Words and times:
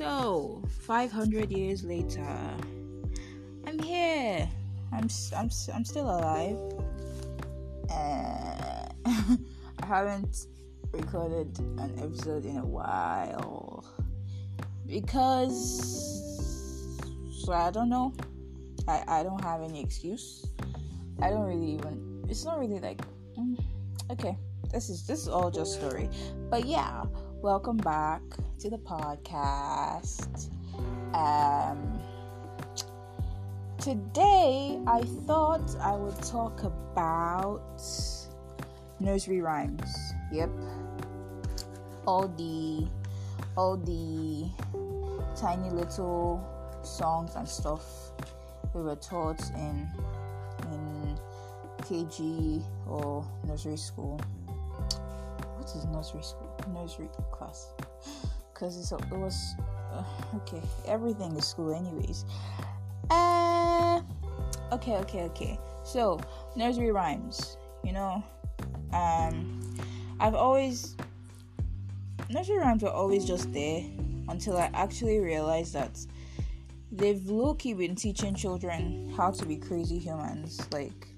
So, 0.00 0.62
500 0.86 1.52
years 1.52 1.84
later, 1.84 2.26
I'm 3.66 3.78
here. 3.78 4.48
I'm 4.92 5.10
I'm 5.36 5.50
I'm 5.74 5.84
still 5.84 6.08
alive. 6.08 6.56
Uh, 7.90 8.88
I 9.82 9.84
haven't 9.84 10.46
recorded 10.90 11.52
an 11.76 11.92
episode 11.98 12.46
in 12.46 12.56
a 12.56 12.64
while 12.64 13.84
because 14.86 15.68
so 17.44 17.52
I 17.52 17.70
don't 17.70 17.90
know. 17.90 18.14
I 18.88 19.04
I 19.06 19.22
don't 19.22 19.44
have 19.44 19.60
any 19.60 19.82
excuse. 19.84 20.46
I 21.20 21.28
don't 21.28 21.44
really 21.44 21.72
even. 21.74 22.24
It's 22.26 22.46
not 22.46 22.58
really 22.58 22.80
like. 22.80 23.02
Mm, 23.38 23.62
okay, 24.12 24.38
this 24.72 24.88
is 24.88 25.06
this 25.06 25.20
is 25.20 25.28
all 25.28 25.50
just 25.50 25.74
story. 25.74 26.08
But 26.48 26.64
yeah, 26.64 27.04
welcome 27.42 27.76
back 27.76 28.22
to 28.60 28.68
the 28.68 28.76
podcast. 28.76 30.50
Um, 31.14 31.98
today 33.78 34.78
I 34.86 35.00
thought 35.26 35.74
I 35.80 35.96
would 35.96 36.20
talk 36.22 36.62
about 36.62 37.62
nursery 39.00 39.40
rhymes. 39.40 39.90
Yep, 40.30 40.50
all 42.06 42.28
the 42.28 42.86
all 43.56 43.78
the 43.78 44.50
tiny 45.34 45.70
little 45.70 46.44
songs 46.82 47.36
and 47.36 47.48
stuff 47.48 48.12
we 48.74 48.82
were 48.82 48.96
taught 48.96 49.40
in 49.56 49.88
in 50.72 51.18
KG 51.78 52.62
or 52.86 53.24
nursery 53.46 53.78
school. 53.78 54.20
What 55.56 55.74
is 55.74 55.86
nursery 55.86 56.22
school? 56.22 56.54
Nursery 56.74 57.08
class 57.32 57.72
because 58.60 58.92
it 58.92 59.18
was 59.18 59.54
uh, 59.92 60.04
okay. 60.36 60.60
Everything 60.86 61.34
is 61.36 61.46
school, 61.46 61.74
anyways. 61.74 62.26
Uh, 63.08 64.02
okay, 64.72 64.96
okay, 64.96 65.22
okay. 65.22 65.58
So 65.82 66.20
nursery 66.56 66.92
rhymes. 66.92 67.56
You 67.82 67.92
know, 67.92 68.22
um, 68.92 69.76
I've 70.20 70.34
always 70.34 70.94
nursery 72.28 72.58
rhymes 72.58 72.82
were 72.82 72.90
always 72.90 73.24
just 73.24 73.50
there 73.54 73.82
until 74.28 74.58
I 74.58 74.70
actually 74.74 75.20
realized 75.20 75.72
that 75.72 75.98
they've 76.92 77.24
low 77.26 77.54
key 77.54 77.72
been 77.72 77.94
teaching 77.94 78.34
children 78.34 79.12
how 79.16 79.30
to 79.30 79.46
be 79.46 79.56
crazy 79.56 79.98
humans. 79.98 80.60
Like, 80.70 81.08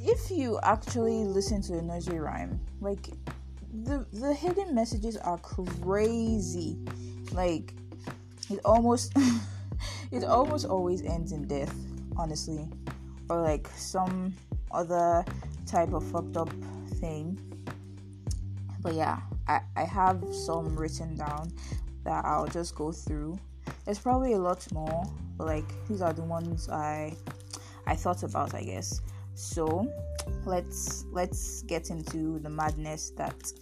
if 0.00 0.30
you 0.30 0.58
actually 0.62 1.24
listen 1.24 1.60
to 1.62 1.78
a 1.78 1.82
nursery 1.82 2.20
rhyme, 2.20 2.58
like 2.80 3.10
the 3.72 4.06
the 4.12 4.34
hidden 4.34 4.74
messages 4.74 5.16
are 5.16 5.38
crazy. 5.38 6.78
Like 7.32 7.74
it 8.50 8.60
almost 8.64 9.12
it 10.10 10.24
almost 10.24 10.66
always 10.66 11.02
ends 11.02 11.32
in 11.32 11.46
death, 11.46 11.74
honestly. 12.16 12.68
Or 13.30 13.42
like 13.42 13.68
some 13.76 14.34
other 14.70 15.24
type 15.66 15.92
of 15.92 16.04
fucked 16.04 16.36
up 16.36 16.50
thing. 16.94 17.38
But 18.80 18.94
yeah, 18.94 19.20
I, 19.46 19.60
I 19.76 19.84
have 19.84 20.24
some 20.32 20.76
written 20.76 21.16
down 21.16 21.52
that 22.04 22.24
I'll 22.24 22.46
just 22.46 22.74
go 22.74 22.92
through. 22.92 23.38
There's 23.84 23.98
probably 23.98 24.32
a 24.32 24.38
lot 24.38 24.66
more, 24.72 25.04
but 25.36 25.46
like 25.46 25.66
these 25.88 26.00
are 26.00 26.12
the 26.12 26.22
ones 26.22 26.68
I 26.68 27.14
I 27.86 27.94
thought 27.94 28.22
about, 28.22 28.54
I 28.54 28.62
guess. 28.62 29.00
So 29.38 29.86
let's 30.44 31.04
let's 31.12 31.62
get 31.62 31.90
into 31.90 32.40
the 32.40 32.50
madness 32.50 33.10
that 33.10 33.52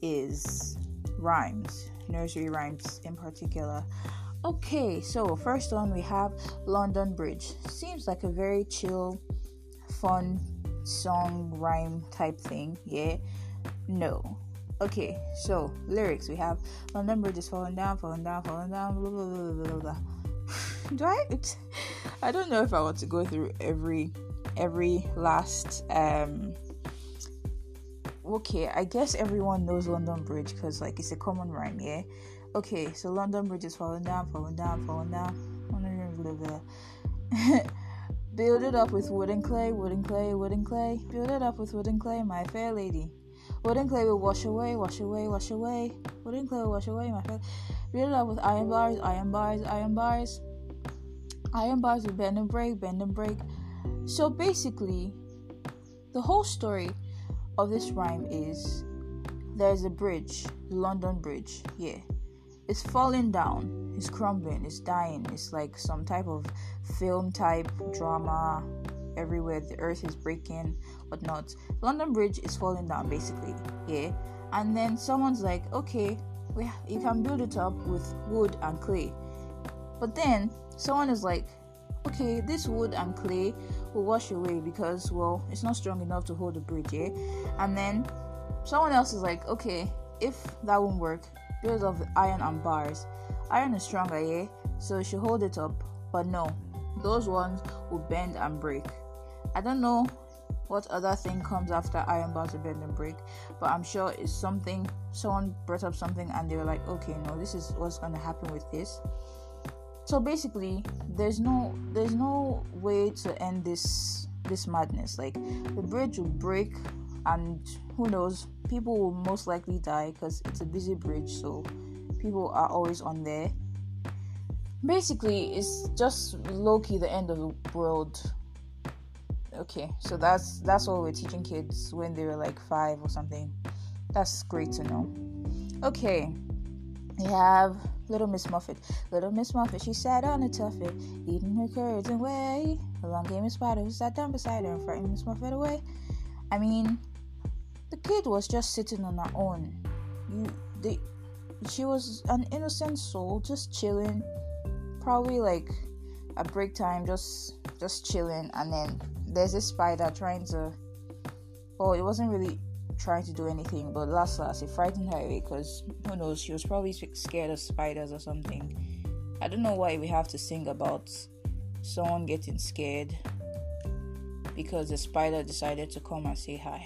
is 0.00 0.78
rhymes, 1.18 1.90
nursery 2.08 2.48
rhymes 2.48 3.02
in 3.04 3.16
particular. 3.16 3.84
Okay, 4.46 5.02
so 5.02 5.36
first 5.36 5.74
one 5.74 5.92
we 5.92 6.00
have 6.00 6.32
London 6.64 7.14
Bridge. 7.14 7.52
Seems 7.68 8.06
like 8.08 8.24
a 8.24 8.30
very 8.30 8.64
chill, 8.64 9.20
fun 10.00 10.40
song 10.84 11.52
rhyme 11.54 12.02
type 12.10 12.40
thing. 12.40 12.78
Yeah, 12.86 13.18
no. 13.88 14.38
Okay, 14.80 15.18
so 15.44 15.70
lyrics 15.86 16.30
we 16.30 16.36
have 16.36 16.60
London 16.94 17.20
Bridge 17.20 17.36
is 17.36 17.46
falling 17.46 17.74
down, 17.74 17.98
falling 17.98 18.24
down, 18.24 18.42
falling 18.42 18.70
down. 18.70 18.94
Blah 18.94 19.10
blah 19.10 19.52
blah 19.52 19.52
blah 19.52 19.80
blah. 19.80 19.96
Do 20.96 21.04
I? 21.04 21.28
I 22.22 22.32
don't 22.32 22.48
know 22.48 22.62
if 22.62 22.72
I 22.72 22.80
want 22.80 22.96
to 22.98 23.06
go 23.06 23.22
through 23.22 23.52
every 23.60 24.12
every 24.56 25.04
last 25.16 25.84
um 25.90 26.54
okay 28.24 28.68
i 28.74 28.84
guess 28.84 29.14
everyone 29.14 29.64
knows 29.64 29.86
london 29.86 30.22
bridge 30.24 30.54
because 30.54 30.80
like 30.80 30.98
it's 30.98 31.12
a 31.12 31.16
common 31.16 31.50
rhyme 31.50 31.78
yeah? 31.80 32.02
Okay 32.54 32.92
so 32.92 33.10
london 33.10 33.46
bridge 33.48 33.64
is 33.64 33.76
falling 33.76 34.02
down 34.02 34.30
falling 34.30 34.56
down 34.56 34.86
falling 34.86 35.10
down. 35.10 35.56
Build 38.34 38.62
it 38.62 38.74
up 38.74 38.90
with 38.90 39.10
wooden 39.10 39.42
clay 39.42 39.72
wooden 39.72 40.02
clay 40.02 40.34
wooden 40.34 40.64
clay. 40.64 40.98
Build 41.10 41.30
it 41.30 41.42
up 41.42 41.58
with 41.58 41.72
wooden 41.72 41.98
clay 41.98 42.22
my 42.22 42.44
fair 42.44 42.72
lady. 42.72 43.10
Wooden 43.62 43.88
clay 43.88 44.04
will 44.04 44.18
wash 44.18 44.44
away 44.44 44.76
wash 44.76 45.00
away 45.00 45.28
wash 45.28 45.50
away. 45.50 45.92
Wooden 46.24 46.46
clay 46.46 46.58
will 46.58 46.70
wash 46.70 46.86
away 46.86 47.10
my 47.10 47.22
fair 47.22 47.40
build 47.92 48.10
it 48.10 48.14
up 48.14 48.26
with 48.28 48.38
iron 48.40 48.68
bars 48.68 48.98
iron 49.02 49.30
bars 49.30 49.62
iron 49.62 49.94
bars. 49.94 50.40
Iron 51.54 51.80
bars 51.80 52.04
will 52.04 52.12
bend 52.12 52.38
and 52.38 52.48
break 52.48 52.78
bend 52.78 53.00
and 53.00 53.14
break 53.14 53.38
so 54.06 54.30
basically, 54.30 55.12
the 56.12 56.20
whole 56.20 56.44
story 56.44 56.90
of 57.58 57.70
this 57.70 57.90
rhyme 57.90 58.24
is 58.30 58.84
there's 59.56 59.84
a 59.84 59.90
bridge, 59.90 60.44
the 60.70 60.76
London 60.76 61.18
Bridge, 61.20 61.62
yeah. 61.76 61.98
It's 62.68 62.82
falling 62.82 63.30
down, 63.30 63.94
it's 63.96 64.08
crumbling, 64.08 64.64
it's 64.64 64.80
dying, 64.80 65.26
it's 65.32 65.52
like 65.52 65.78
some 65.78 66.04
type 66.04 66.26
of 66.26 66.44
film 66.98 67.32
type 67.32 67.70
drama 67.92 68.62
everywhere, 69.16 69.60
the 69.60 69.78
earth 69.78 70.04
is 70.04 70.14
breaking, 70.14 70.76
whatnot. 71.08 71.54
London 71.80 72.12
Bridge 72.12 72.38
is 72.38 72.56
falling 72.56 72.86
down 72.86 73.08
basically, 73.08 73.54
yeah. 73.88 74.12
And 74.52 74.76
then 74.76 74.96
someone's 74.96 75.42
like, 75.42 75.72
okay, 75.72 76.16
we, 76.54 76.70
you 76.88 77.00
can 77.00 77.22
build 77.22 77.40
it 77.40 77.56
up 77.56 77.74
with 77.86 78.14
wood 78.28 78.56
and 78.62 78.80
clay. 78.80 79.12
But 79.98 80.14
then 80.14 80.50
someone 80.76 81.10
is 81.10 81.24
like, 81.24 81.48
okay, 82.16 82.40
this 82.40 82.66
wood 82.66 82.94
and 82.94 83.14
clay 83.14 83.54
will 83.92 84.04
wash 84.04 84.30
away 84.30 84.60
because, 84.60 85.12
well, 85.12 85.46
it's 85.50 85.62
not 85.62 85.76
strong 85.76 86.00
enough 86.00 86.24
to 86.24 86.34
hold 86.34 86.54
the 86.54 86.60
bridge, 86.60 86.92
yeah? 86.92 87.08
And 87.58 87.76
then 87.76 88.06
someone 88.64 88.92
else 88.92 89.12
is 89.12 89.22
like, 89.22 89.46
okay, 89.46 89.90
if 90.20 90.42
that 90.64 90.80
won't 90.80 90.98
work, 90.98 91.22
build 91.62 91.82
of 91.82 91.98
the 91.98 92.08
iron 92.16 92.40
and 92.40 92.62
bars. 92.62 93.06
Iron 93.50 93.74
is 93.74 93.82
stronger, 93.82 94.20
yeah? 94.20 94.46
So 94.78 95.02
should 95.02 95.20
hold 95.20 95.42
it 95.42 95.58
up. 95.58 95.84
But 96.10 96.26
no, 96.26 96.48
those 97.02 97.28
ones 97.28 97.60
will 97.90 97.98
bend 97.98 98.36
and 98.36 98.58
break. 98.58 98.84
I 99.54 99.60
don't 99.60 99.80
know 99.80 100.06
what 100.68 100.86
other 100.88 101.14
thing 101.14 101.42
comes 101.42 101.70
after 101.70 102.02
iron 102.08 102.32
bars 102.32 102.52
to 102.52 102.58
bend 102.58 102.82
and 102.82 102.94
break, 102.94 103.16
but 103.60 103.70
I'm 103.70 103.84
sure 103.84 104.14
it's 104.18 104.32
something 104.32 104.88
someone 105.12 105.54
brought 105.66 105.84
up 105.84 105.94
something 105.94 106.30
and 106.34 106.50
they 106.50 106.56
were 106.56 106.64
like, 106.64 106.86
okay, 106.88 107.14
no, 107.26 107.38
this 107.38 107.54
is 107.54 107.72
what's 107.76 107.98
gonna 107.98 108.18
happen 108.18 108.52
with 108.52 108.68
this 108.72 109.00
so 110.06 110.20
basically 110.20 110.84
there's 111.16 111.40
no 111.40 111.74
there's 111.92 112.14
no 112.14 112.64
way 112.72 113.10
to 113.10 113.42
end 113.42 113.64
this 113.64 114.28
this 114.44 114.66
madness. 114.66 115.18
Like 115.18 115.34
the 115.34 115.82
bridge 115.82 116.18
will 116.18 116.26
break 116.26 116.72
and 117.26 117.60
who 117.96 118.08
knows 118.08 118.46
people 118.68 118.96
will 118.98 119.12
most 119.12 119.48
likely 119.48 119.80
die 119.80 120.12
because 120.12 120.40
it's 120.44 120.60
a 120.60 120.64
busy 120.64 120.94
bridge 120.94 121.30
so 121.30 121.64
people 122.18 122.48
are 122.50 122.68
always 122.68 123.00
on 123.00 123.24
there. 123.24 123.50
Basically 124.84 125.54
it's 125.54 125.88
just 125.98 126.38
low-key 126.50 126.98
the 126.98 127.10
end 127.10 127.30
of 127.30 127.38
the 127.38 127.54
world. 127.76 128.32
Okay 129.58 129.90
so 129.98 130.16
that's 130.16 130.60
that's 130.60 130.86
what 130.86 131.00
we're 131.00 131.10
teaching 131.10 131.42
kids 131.42 131.92
when 131.92 132.14
they 132.14 132.24
were 132.24 132.36
like 132.36 132.60
five 132.68 133.02
or 133.02 133.08
something. 133.08 133.52
That's 134.12 134.44
great 134.44 134.70
to 134.72 134.84
know. 134.84 135.12
Okay 135.82 136.30
we 137.18 137.24
have 137.24 137.76
Little 138.08 138.26
Miss 138.26 138.48
Muffet. 138.50 138.76
Little 139.10 139.30
Miss 139.30 139.54
Muffet, 139.54 139.82
she 139.82 139.92
sat 139.92 140.24
on 140.24 140.42
a 140.42 140.48
tuffet, 140.48 140.94
eating 141.26 141.54
her 141.56 141.68
curds 141.68 142.08
and 142.08 142.20
whey. 142.20 142.78
Along 143.02 143.26
came 143.26 143.44
a 143.44 143.50
spider 143.50 143.82
who 143.82 143.90
sat 143.90 144.14
down 144.14 144.32
beside 144.32 144.64
her 144.64 144.72
and 144.72 144.84
frightened 144.84 145.10
Miss 145.10 145.24
Muffet 145.24 145.52
away. 145.52 145.82
I 146.50 146.58
mean, 146.58 146.98
the 147.90 147.96
kid 147.98 148.26
was 148.26 148.46
just 148.48 148.74
sitting 148.74 149.04
on 149.04 149.18
her 149.18 149.30
own. 149.34 149.74
You, 150.30 150.46
they, 150.80 150.98
she 151.70 151.84
was 151.84 152.22
an 152.28 152.46
innocent 152.52 152.98
soul, 152.98 153.40
just 153.40 153.72
chilling. 153.72 154.22
Probably 155.00 155.40
like 155.40 155.70
at 156.36 156.52
break 156.52 156.74
time, 156.74 157.06
just 157.06 157.54
just 157.78 158.06
chilling, 158.06 158.50
and 158.54 158.72
then 158.72 159.00
there's 159.28 159.52
this 159.52 159.66
spider 159.66 160.10
trying 160.14 160.44
to. 160.46 160.72
Oh, 161.78 161.92
it 161.92 162.02
wasn't 162.02 162.30
really 162.30 162.58
trying 162.98 163.22
to 163.24 163.32
do 163.32 163.48
anything, 163.48 163.92
but 163.92 164.08
last 164.08 164.38
last 164.38 164.62
it 164.62 164.70
frightened 164.70 165.12
her 165.12 165.18
away 165.18 165.40
because 165.40 165.82
who 166.08 166.16
knows, 166.16 166.40
she 166.40 166.52
was 166.52 166.64
probably 166.64 166.92
scared 166.92 167.50
of 167.50 167.58
spiders 167.58 168.12
or 168.12 168.18
something. 168.18 168.76
I 169.40 169.48
don't 169.48 169.62
know 169.62 169.74
why 169.74 169.98
we 169.98 170.06
have 170.06 170.28
to 170.28 170.38
sing 170.38 170.68
about 170.68 171.10
someone 171.82 172.26
getting 172.26 172.58
scared 172.58 173.16
because 174.54 174.88
the 174.88 174.96
spider 174.96 175.42
decided 175.42 175.90
to 175.90 176.00
come 176.00 176.26
and 176.26 176.38
say 176.38 176.56
hi. 176.56 176.84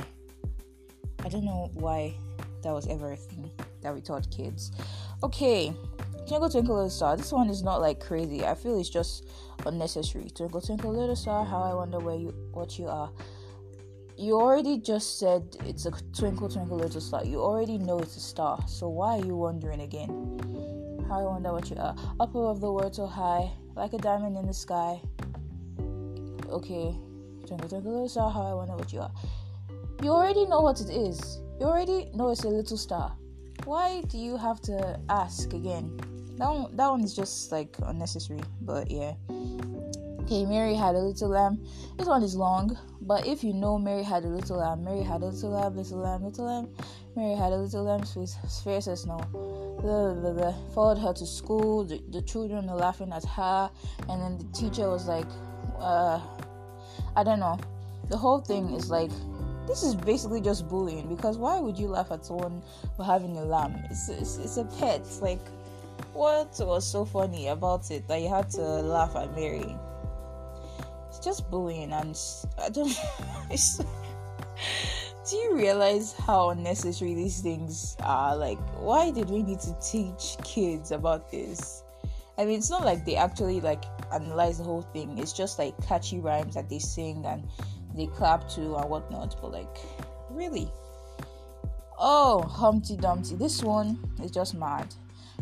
I 1.25 1.29
don't 1.29 1.45
know 1.45 1.71
why 1.75 2.15
that 2.63 2.73
was 2.73 2.87
ever 2.89 3.13
a 3.13 3.17
thing 3.17 3.51
that 3.83 3.95
we 3.95 4.01
taught 4.01 4.29
kids. 4.31 4.73
Okay, 5.23 5.73
Twinkle 6.27 6.51
Twinkle 6.51 6.75
Little 6.75 6.91
Star. 6.91 7.17
This 7.17 7.33
one 7.33 7.49
is 7.49 7.63
not 7.63 7.81
like 7.81 8.01
crazy. 8.01 8.45
I 8.45 8.55
feel 8.55 8.79
it's 8.79 8.89
just 8.89 9.27
unnecessary. 9.67 10.31
Twinkle 10.31 10.61
Twinkle 10.61 10.93
Little 10.93 11.17
Star, 11.17 11.45
how 11.45 11.63
I 11.63 11.75
wonder 11.75 11.99
where 11.99 12.17
you 12.17 12.35
what 12.53 12.79
you 12.79 12.89
are. 12.89 13.11
You 14.21 14.35
already 14.35 14.77
just 14.77 15.19
said 15.19 15.57
it's 15.65 15.87
a 15.87 15.93
twinkle 16.13 16.51
twinkle 16.51 16.77
little 16.77 17.01
star. 17.01 17.25
You 17.25 17.41
already 17.41 17.79
know 17.79 18.01
it's 18.01 18.19
a 18.19 18.21
star. 18.21 18.63
So 18.69 18.87
why 18.87 19.19
are 19.19 19.25
you 19.25 19.35
wondering 19.35 19.81
again? 19.81 20.11
How 21.09 21.21
I 21.21 21.25
wonder 21.25 21.55
what 21.55 21.71
you 21.71 21.77
are. 21.77 21.97
Up 22.21 22.29
above 22.29 22.61
the 22.61 22.71
world 22.71 22.95
so 22.95 23.07
high, 23.07 23.51
like 23.75 23.95
a 23.95 23.99
diamond 23.99 24.37
in 24.37 24.47
the 24.47 24.53
sky. 24.53 25.01
Okay, 26.51 26.95
twinkle 27.47 27.67
twinkle 27.71 27.93
little 27.93 28.09
star, 28.11 28.31
how 28.31 28.43
I 28.43 28.53
wonder 28.53 28.77
what 28.77 28.93
you 28.93 29.01
are. 29.01 29.13
You 30.03 30.11
already 30.11 30.45
know 30.45 30.61
what 30.61 30.83
it 30.83 30.91
is. 30.91 31.41
You 31.59 31.65
already 31.65 32.11
know 32.13 32.29
it's 32.29 32.45
a 32.45 32.49
little 32.51 32.77
star. 32.77 33.17
Why 33.65 34.03
do 34.03 34.19
you 34.19 34.37
have 34.37 34.61
to 34.69 35.01
ask 35.09 35.55
again? 35.55 35.99
That 36.37 36.53
one, 36.53 36.77
that 36.77 36.91
one 36.91 37.01
is 37.05 37.17
just 37.17 37.51
like 37.53 37.75
unnecessary. 37.87 38.41
But 38.61 38.91
yeah. 38.91 39.15
Okay, 40.25 40.45
Mary 40.45 40.75
had 40.75 40.95
a 40.95 40.99
little 40.99 41.31
lamb. 41.31 41.59
This 41.97 42.07
one 42.07 42.23
is 42.23 42.37
long, 42.37 42.79
but 43.03 43.27
if 43.27 43.43
you 43.43 43.53
know 43.53 43.79
Mary 43.79 44.03
had 44.03 44.25
a 44.25 44.29
little 44.29 44.59
lamb, 44.59 44.85
Mary 44.85 45.03
had 45.03 45.23
a 45.23 45.27
little 45.27 45.51
lamb, 45.51 45.77
little 45.77 45.99
lamb, 45.99 46.25
little 46.25 46.45
lamb. 46.45 46.69
Mary 47.17 47.35
had 47.35 47.53
a 47.53 47.57
little 47.57 47.85
lamb, 47.85 48.03
fair 48.65 48.81
says 48.81 49.07
no. 49.07 49.17
Blah, 49.81 50.15
blah, 50.15 50.33
blah. 50.33 50.55
Followed 50.75 50.99
her 50.99 51.13
to 51.15 51.27
school. 51.27 51.85
The, 51.85 52.03
the 52.11 52.23
children 52.23 52.69
are 52.69 52.77
laughing 52.77 53.13
at 53.13 53.25
her, 53.25 53.71
and 54.09 54.21
then 54.21 54.39
the 54.39 54.59
teacher 54.59 54.89
was 54.89 55.09
like, 55.09 55.27
uh, 55.79 56.21
I 57.17 57.25
don't 57.25 57.41
know. 57.41 57.59
The 58.09 58.17
whole 58.17 58.41
thing 58.41 58.75
is 58.75 58.91
like 58.91 59.11
this 59.67 59.83
is 59.85 59.95
basically 59.95 60.41
just 60.41 60.69
bullying 60.69 61.09
because 61.09 61.39
why 61.39 61.61
would 61.61 61.79
you 61.79 61.87
laugh 61.87 62.11
at 62.11 62.27
someone 62.27 62.61
for 62.97 63.05
having 63.05 63.37
a 63.37 63.45
lamb? 63.45 63.81
It's, 63.89 64.09
it's, 64.09 64.37
it's 64.39 64.57
a 64.57 64.65
pet. 64.65 65.07
Like, 65.21 65.41
what 66.13 66.55
was 66.59 66.91
so 66.91 67.05
funny 67.05 67.49
about 67.49 67.91
it 67.91 68.09
that 68.09 68.21
you 68.21 68.29
had 68.29 68.51
to 68.51 68.63
laugh 68.63 69.15
at 69.15 69.35
Mary? 69.37 69.77
Just 71.23 71.51
bullying, 71.51 71.93
and 71.93 72.19
I 72.63 72.69
don't. 72.71 72.97
do 75.31 75.37
you 75.37 75.55
realize 75.55 76.13
how 76.13 76.51
unnecessary 76.51 77.15
these 77.15 77.41
things 77.41 77.97
are? 78.03 78.37
Like, 78.37 78.59
why 78.79 79.11
did 79.11 79.31
we 79.31 79.43
need 79.43 79.61
to 79.61 79.75
teach 79.81 80.37
kids 80.45 80.91
about 80.91 81.31
this? 81.31 81.83
I 82.39 82.45
mean, 82.47 82.59
it's 82.59 82.71
not 82.71 82.85
like 82.85 83.05
they 83.05 83.17
actually 83.17 83.61
like 83.61 83.85
analyze 84.13 84.59
the 84.59 84.65
whole 84.65 84.83
thing. 84.83 85.19
It's 85.19 85.33
just 85.33 85.59
like 85.59 85.75
catchy 85.87 86.21
rhymes 86.21 86.55
that 86.55 86.71
they 86.71 86.79
sing 86.79 87.25
and 87.27 87.47
they 87.95 88.07
clap 88.07 88.49
to 88.51 88.77
and 88.77 88.89
whatnot. 88.89 89.37
But 89.43 89.53
like, 89.53 89.77
really? 90.31 90.71
Oh, 91.99 92.41
Humpty 92.43 92.97
Dumpty. 92.97 93.37
This 93.37 93.63
one 93.63 93.99
is 94.23 94.31
just 94.31 94.55
mad. 94.55 94.95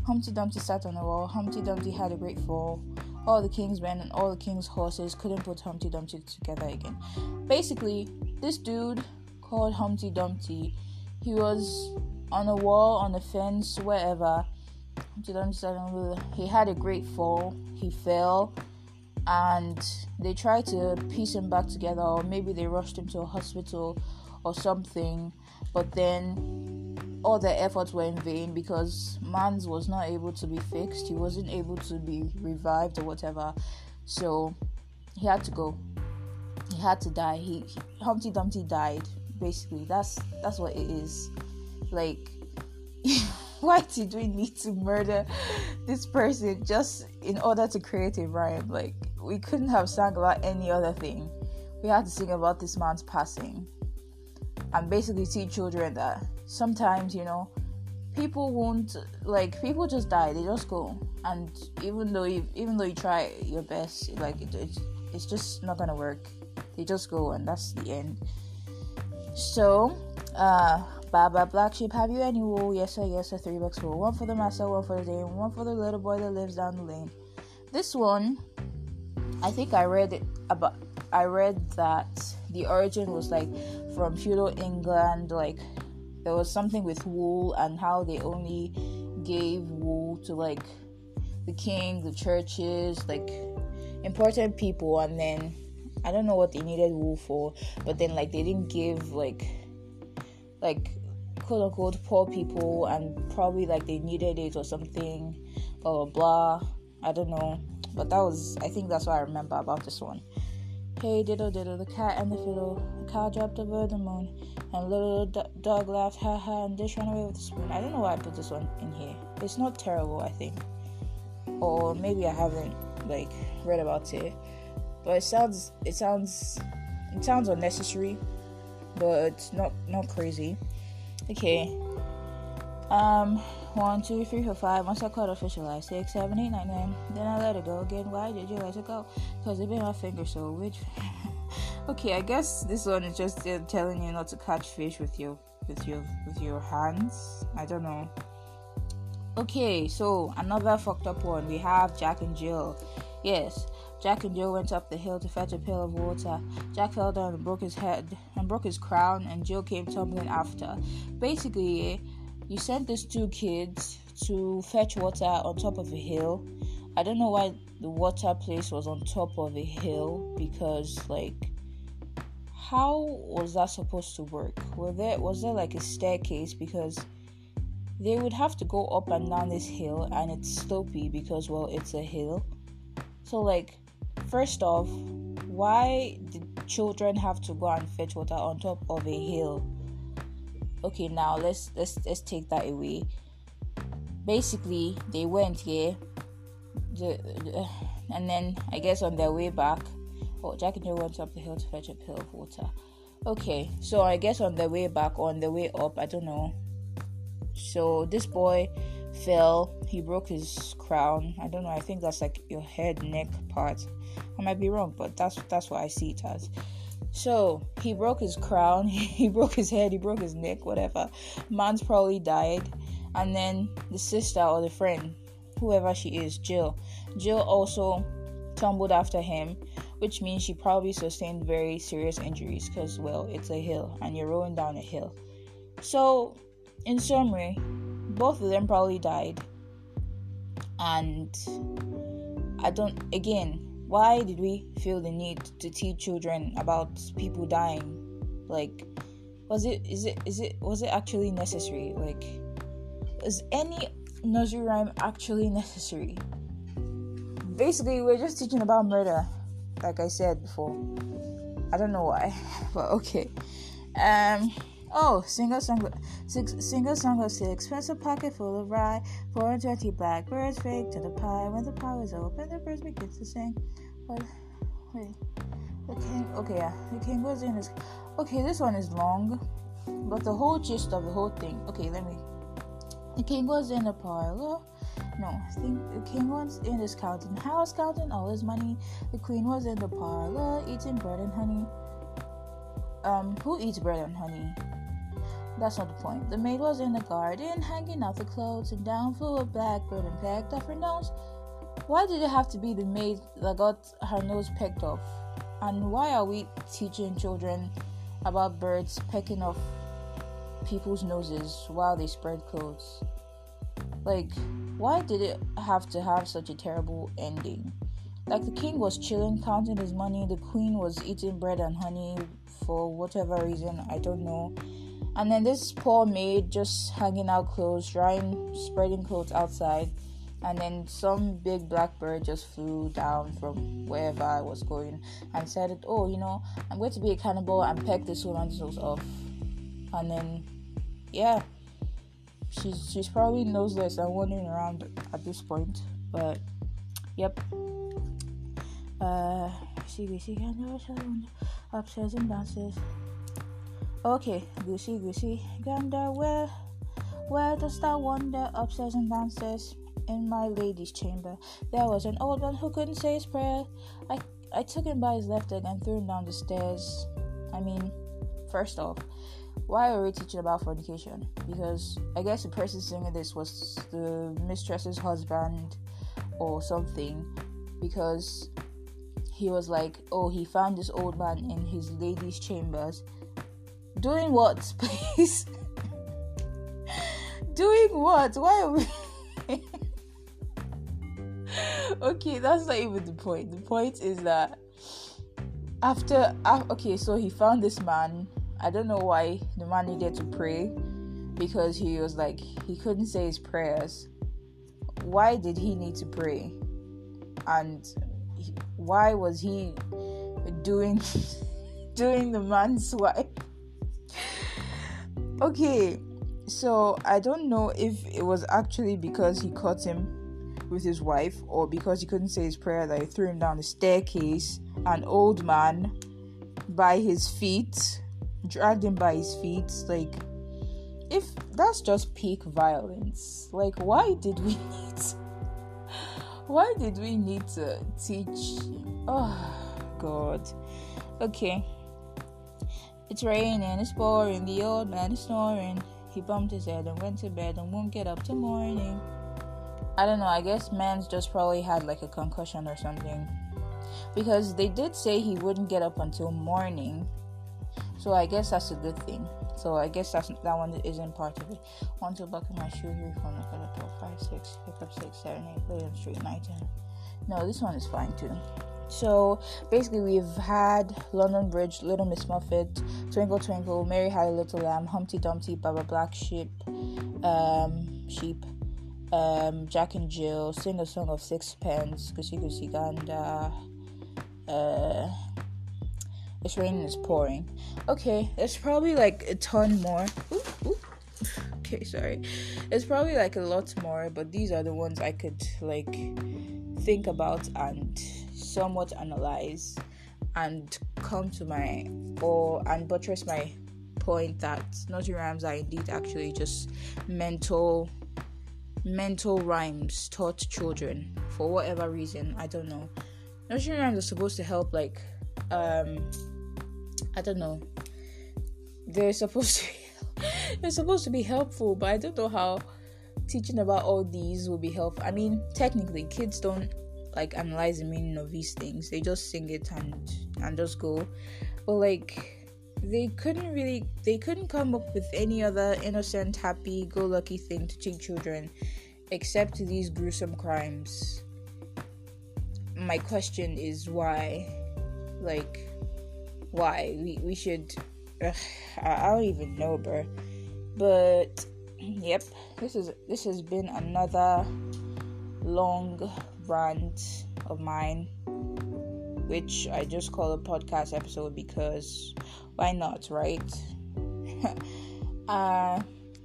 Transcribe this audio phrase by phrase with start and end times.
[0.05, 1.29] Humpty Dumpty sat on the wall.
[1.29, 2.83] Humpty Dumpty had a great fall.
[3.29, 6.97] All the king's men and all the king's horses couldn't put Humpty Dumpty together again.
[7.47, 8.09] Basically,
[8.41, 9.05] this dude
[9.43, 10.75] called Humpty Dumpty,
[11.23, 11.91] he was
[12.33, 14.47] on a wall, on a fence, wherever.
[15.13, 17.55] Humpty Dumpty He had a great fall.
[17.75, 18.55] He fell
[19.27, 19.79] and
[20.19, 23.99] they tried to piece him back together, or maybe they rushed him to a hospital
[24.43, 25.35] or something.
[25.75, 30.59] But then all their efforts were in vain because Mans was not able to be
[30.59, 31.09] fixed.
[31.09, 33.53] He wasn't able to be revived or whatever.
[34.05, 34.55] So
[35.17, 35.77] he had to go.
[36.75, 37.37] He had to die.
[37.37, 39.03] He, he Humpty Dumpty died.
[39.41, 41.31] Basically, that's that's what it is.
[41.91, 42.31] Like,
[43.61, 45.25] why did we need to murder
[45.87, 48.69] this person just in order to create a rhyme?
[48.69, 51.29] Like, we couldn't have sang about any other thing.
[51.83, 53.67] We had to sing about this man's passing
[54.73, 57.49] and basically teach children that sometimes, you know,
[58.17, 60.33] people won't like people just die.
[60.33, 61.51] They just go, and
[61.83, 64.79] even though you even though you try your best, like it, it's
[65.13, 66.29] it's just not gonna work.
[66.77, 68.19] They just go, and that's the end.
[69.35, 69.97] So,
[70.35, 70.83] uh,
[71.13, 72.75] Baa Baa Black Sheep, have you any wool?
[72.75, 73.39] Yes sir, yes sir.
[73.39, 73.99] Three bucks wool.
[73.99, 76.57] One for the master, one for the dame, one for the little boy that lives
[76.57, 77.11] down the lane.
[77.73, 78.39] This one
[79.43, 80.77] I think I read it about
[81.13, 82.09] I read that
[82.51, 83.49] the origin was like
[83.99, 85.59] from feudal England, like
[86.23, 88.73] there was something with wool and how they only
[89.25, 90.63] gave wool to like
[91.47, 93.29] the king, the churches, like
[94.05, 95.53] important people, and then
[96.05, 97.55] I don't know what they needed wool for,
[97.85, 99.45] but then like they didn't give like
[100.63, 100.91] like
[101.41, 105.37] quote unquote poor people, and probably like they needed it or something,
[105.83, 106.69] blah blah blah.
[107.03, 107.61] I don't know.
[107.95, 110.21] But that was, I think that's what I remember about this one.
[111.01, 112.83] Hey diddle diddle, the cat and the fiddle.
[113.07, 114.29] The cow dropped over the moon,
[114.75, 115.27] and little
[115.61, 117.71] dog laughed, ha ha, and dish ran away with the spoon.
[117.71, 119.15] I don't know why I put this one in here.
[119.41, 120.55] It's not terrible, I think,
[121.61, 122.75] or maybe I haven't
[123.09, 123.31] like
[123.65, 124.33] read about it.
[125.05, 126.59] But it sounds, it sounds,
[127.15, 128.19] it sounds unnecessary,
[128.97, 130.57] but it's not not crazy.
[131.31, 131.73] Okay.
[132.91, 133.41] Um,
[133.79, 134.85] one, two, three, four, five.
[134.85, 135.85] Once I caught officialized.
[135.85, 136.95] Six, seven, eight, nine, nine.
[137.15, 138.11] Then I let it go again.
[138.11, 139.07] Why did you let it go?
[139.39, 140.25] Because it bit my finger.
[140.25, 140.79] So which?
[141.89, 145.19] okay, I guess this one is just uh, telling you not to catch fish with
[145.21, 147.45] your with your with your hands.
[147.57, 148.11] I don't know.
[149.37, 151.47] Okay, so another fucked up one.
[151.47, 152.77] We have Jack and Jill.
[153.23, 153.67] Yes,
[154.03, 156.41] Jack and Jill went up the hill to fetch a pail of water.
[156.75, 160.29] Jack fell down and broke his head and broke his crown, and Jill came tumbling
[160.29, 160.77] after.
[161.19, 162.01] Basically,
[162.49, 166.47] you sent these two kids to fetch water on top of a hill.
[166.97, 171.35] I don't know why the water place was on top of a hill because like
[172.55, 174.59] how was that supposed to work?
[174.77, 176.99] Were there was there like a staircase because
[178.01, 181.67] they would have to go up and down this hill and it's slopey because well
[181.67, 182.45] it's a hill.
[183.25, 183.77] So like
[184.29, 184.89] first off,
[185.47, 189.67] why did children have to go and fetch water on top of a hill?
[190.85, 193.03] Okay now let's let's let's take that away
[194.27, 195.97] basically they went here
[196.95, 197.69] the, the,
[198.15, 199.81] and then i guess on their way back
[200.45, 202.65] oh jack and jill went up the hill to fetch a pail of water
[203.27, 206.55] okay so i guess on their way back on the way up i don't know
[207.55, 208.69] so this boy
[209.25, 211.35] fell he broke his crown.
[211.41, 211.71] I don't know.
[211.71, 213.87] I think that's like your head, neck part.
[214.39, 216.51] I might be wrong, but that's that's what I see it as.
[217.19, 221.11] So he broke his crown, he broke his head, he broke his neck, whatever.
[221.51, 222.63] Man's probably died,
[223.17, 225.17] and then the sister or the friend,
[225.59, 226.79] whoever she is, Jill.
[227.17, 228.07] Jill also
[228.55, 229.57] tumbled after him,
[229.99, 234.29] which means she probably sustained very serious injuries because, well, it's a hill and you're
[234.29, 235.13] rolling down a hill.
[235.81, 236.37] So,
[236.87, 239.41] in summary, both of them probably died.
[240.79, 241.37] And
[242.63, 248.45] I don't, again, why did we feel the need to teach children about people dying?
[248.47, 248.85] Like,
[249.49, 251.95] was it, is it, is it, was it actually necessary?
[251.97, 252.23] Like,
[253.25, 253.89] is any
[254.23, 256.19] nursery rhyme actually necessary?
[257.57, 259.27] Basically, we're just teaching about murder,
[259.83, 260.77] like I said before.
[261.73, 262.35] I don't know why,
[262.75, 263.31] but okay.
[263.97, 264.53] Um,
[264.93, 265.93] Oh, single song,
[266.27, 269.03] single song of six, expensive pocket full of rye,
[269.35, 271.49] four and twenty blackbirds fake to the pie.
[271.49, 273.55] When the pie was open, the birds begin to sing.
[274.07, 274.23] But
[274.95, 275.15] wait,
[275.87, 276.27] the king.
[276.37, 277.71] Okay, yeah, the king was in his.
[278.19, 279.39] Okay, this one is long,
[280.09, 281.61] but the whole gist of the whole thing.
[281.69, 282.17] Okay, let me.
[283.17, 284.61] The king was in a parlor.
[285.21, 288.77] No, I think the king was in his counting house, counting all his money.
[289.13, 291.67] The queen was in the parlor, eating bread and honey.
[293.05, 294.47] Um, who eats bread and honey?
[295.59, 296.31] That's not the point.
[296.31, 300.05] The maid was in the garden, hanging out the clothes, and down flew a blackbird
[300.05, 301.11] and pecked off her nose.
[301.89, 305.01] Why did it have to be the maid that got her nose pecked off?
[305.63, 307.71] And why are we teaching children
[308.25, 309.57] about birds pecking off
[310.65, 313.03] people's noses while they spread clothes?
[314.05, 314.31] Like,
[314.77, 317.73] why did it have to have such a terrible ending?
[318.29, 322.17] Like, the king was chilling, counting his money, the queen was eating bread and honey
[322.65, 324.55] for whatever reason, I don't know
[325.19, 329.91] and then this poor maid just hanging out clothes, drying, spreading clothes outside.
[330.45, 335.03] And then some big blackbird just flew down from wherever I was going
[335.35, 338.61] and said, Oh, you know, I'm going to be a cannibal and peck this woman's
[338.61, 339.03] nose off.
[339.93, 340.45] And then,
[341.13, 341.43] yeah,
[342.51, 345.81] she's she's probably noseless and wandering around at this point.
[346.13, 346.39] But,
[347.17, 347.41] yep.
[349.01, 349.51] Uh,
[349.89, 350.39] see, we see,
[351.73, 352.75] upstairs and downstairs.
[354.05, 356.47] Okay, goosey goosey gander, where
[357.29, 359.75] where dost thou wander upstairs and downstairs?
[360.09, 361.37] In my lady's chamber,
[361.73, 363.65] there was an old man who couldn't say his prayer.
[364.09, 364.19] I
[364.55, 367.07] I took him by his left leg and threw him down the stairs.
[367.53, 367.93] I mean,
[368.51, 368.99] first off,
[369.67, 371.29] why are we teaching about fornication?
[371.47, 375.77] Because I guess the person singing this was the mistress's husband
[376.39, 377.27] or something.
[377.83, 378.49] Because
[379.35, 383.03] he was like, oh, he found this old man in his lady's chambers
[384.01, 385.47] Doing what, please?
[387.55, 388.37] Doing what?
[388.37, 388.87] Why are we.
[392.03, 393.51] okay, that's not even the point.
[393.51, 394.59] The point is that
[395.83, 398.27] after, uh, okay, so he found this man.
[398.61, 400.73] I don't know why the man needed to pray
[401.35, 404.09] because he was like, he couldn't say his prayers.
[405.03, 406.53] Why did he need to pray?
[407.47, 407.87] And
[408.77, 409.75] why was he
[410.63, 411.01] doing
[411.95, 413.27] doing the man's wife?
[415.41, 416.01] Okay,
[416.47, 421.37] so I don't know if it was actually because he caught him with his wife
[421.47, 425.05] or because he couldn't say his prayer that he threw him down the staircase, an
[425.05, 425.93] old man
[426.71, 428.03] by his feet,
[428.49, 429.71] dragged him by his feet.
[429.87, 430.13] Like,
[431.09, 435.03] if that's just peak violence, like, why did we need?
[436.49, 438.65] Why did we need to teach?
[439.07, 440.49] Oh, God.
[441.21, 441.65] Okay.
[443.11, 445.83] It's raining, it's pouring, the old man is snoring.
[446.11, 449.01] He bumped his head and went to bed and won't get up till morning.
[449.97, 453.27] I don't know, I guess man's just probably had like a concussion or something.
[454.15, 457.09] Because they did say he wouldn't get up until morning.
[457.99, 459.27] So I guess that's a good thing.
[459.57, 461.59] So I guess that's that one isn't part of it.
[461.99, 465.17] One to buckle my shoe here from the color 12, 5, 6, pick up 6,
[465.17, 466.57] 7, 8, William Street, 9, 10.
[467.27, 468.31] No, this one is fine too.
[468.89, 469.41] So
[469.71, 474.87] basically, we've had London Bridge, Little Miss Muffet, Twinkle Twinkle, Mary Had a Little Lamb,
[474.87, 476.51] Humpty Dumpty, Baa Baa Black Sheep,
[477.23, 478.45] um, Sheep,
[479.13, 483.51] um, Jack and Jill, Sing a Song of Sixpence, Goosey Goosey Gander.
[484.49, 485.11] Uh,
[486.45, 487.49] it's raining, it's pouring.
[487.89, 490.07] Okay, there's probably like a ton more.
[490.33, 490.79] Ooh, ooh.
[491.59, 492.23] Okay, sorry.
[492.71, 495.93] It's probably like a lot more, but these are the ones I could like
[496.81, 498.01] think about and
[498.59, 499.77] somewhat analyze
[500.35, 501.89] and come to my
[502.21, 503.53] or and buttress my
[504.01, 506.71] point that nursery rhymes are indeed actually just
[507.07, 507.89] mental
[508.85, 512.35] mental rhymes taught children for whatever reason.
[512.37, 512.89] I don't know.
[513.49, 515.01] Nursery rhymes are supposed to help, like,
[515.51, 516.11] um,
[517.17, 517.61] I don't know.
[518.87, 519.67] They're supposed to
[520.61, 522.59] they're supposed to be helpful, but I don't know how
[523.29, 525.05] teaching about all these will be helpful.
[525.07, 526.73] I mean, technically, kids don't
[527.17, 528.91] like analyze the meaning of these things.
[528.91, 530.11] They just sing it and
[530.43, 531.07] and just go.
[531.67, 532.39] But like
[532.83, 537.67] they couldn't really they couldn't come up with any other innocent, happy go lucky thing
[537.67, 538.51] to teach children
[539.11, 541.23] except these gruesome crimes.
[542.77, 544.47] My question is why?
[545.21, 545.69] Like
[546.51, 546.95] why?
[546.97, 547.75] We we should
[548.23, 548.35] ugh,
[548.83, 550.07] I don't even know, bro.
[550.77, 551.45] But
[551.79, 552.23] yep,
[552.59, 554.47] this is this has been another
[555.43, 556.11] long
[556.49, 558.09] rant of mine,
[559.27, 562.15] which I just call a podcast episode because
[562.57, 563.53] why not, right?
[565.29, 565.83] uh,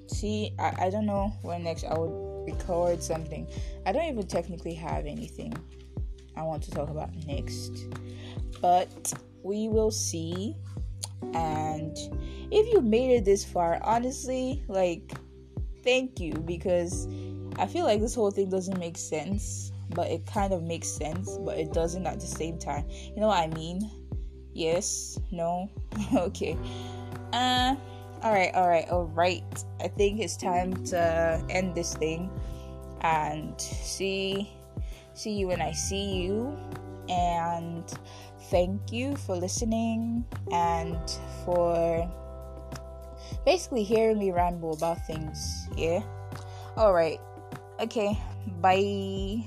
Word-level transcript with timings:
see, 0.07 0.53
I, 0.57 0.85
I 0.85 0.89
don't 0.89 1.05
know 1.05 1.33
when 1.41 1.63
next 1.63 1.83
I 1.83 1.97
would 1.97 2.47
record 2.47 3.03
something. 3.03 3.47
I 3.85 3.91
don't 3.91 4.05
even 4.05 4.27
technically 4.27 4.73
have 4.75 5.05
anything 5.05 5.53
I 6.35 6.43
want 6.43 6.63
to 6.63 6.71
talk 6.71 6.89
about 6.89 7.13
next, 7.27 7.85
but 8.61 9.13
we 9.43 9.67
will 9.67 9.91
see. 9.91 10.55
And 11.33 11.95
if 12.51 12.73
you 12.73 12.81
made 12.81 13.15
it 13.15 13.25
this 13.25 13.45
far, 13.45 13.79
honestly, 13.83 14.63
like, 14.67 15.13
thank 15.83 16.19
you 16.19 16.33
because 16.33 17.07
I 17.57 17.67
feel 17.67 17.85
like 17.85 17.99
this 17.99 18.15
whole 18.15 18.31
thing 18.31 18.49
doesn't 18.49 18.79
make 18.79 18.97
sense 18.97 19.72
but 19.89 20.07
it 20.07 20.25
kind 20.25 20.53
of 20.53 20.63
makes 20.63 20.87
sense, 20.87 21.37
but 21.45 21.57
it 21.57 21.73
doesn't 21.73 22.05
at 22.05 22.19
the 22.19 22.27
same 22.27 22.57
time. 22.57 22.85
You 22.89 23.21
know 23.21 23.27
what 23.27 23.39
I 23.39 23.47
mean? 23.47 23.89
Yes, 24.53 25.19
no, 25.31 25.69
okay. 26.15 26.57
Uh, 27.31 27.75
all 28.21 28.31
right, 28.31 28.53
all 28.53 28.69
right, 28.69 28.87
all 28.89 29.05
right. 29.05 29.43
I 29.81 29.87
think 29.87 30.19
it's 30.19 30.37
time 30.37 30.85
to 30.85 31.43
end 31.49 31.75
this 31.75 31.93
thing 31.95 32.29
and 33.01 33.59
see 33.59 34.49
see 35.13 35.31
you 35.31 35.47
when 35.47 35.61
I 35.61 35.71
see 35.71 36.23
you. 36.23 36.57
And 37.09 37.83
thank 38.49 38.91
you 38.91 39.15
for 39.15 39.35
listening 39.35 40.25
and 40.51 40.97
for 41.43 42.09
basically 43.45 43.83
hearing 43.83 44.19
me 44.19 44.31
ramble 44.31 44.73
about 44.73 45.05
things. 45.05 45.67
Yeah. 45.75 46.01
All 46.77 46.93
right. 46.93 47.19
Okay. 47.79 48.17
Bye. 48.61 49.43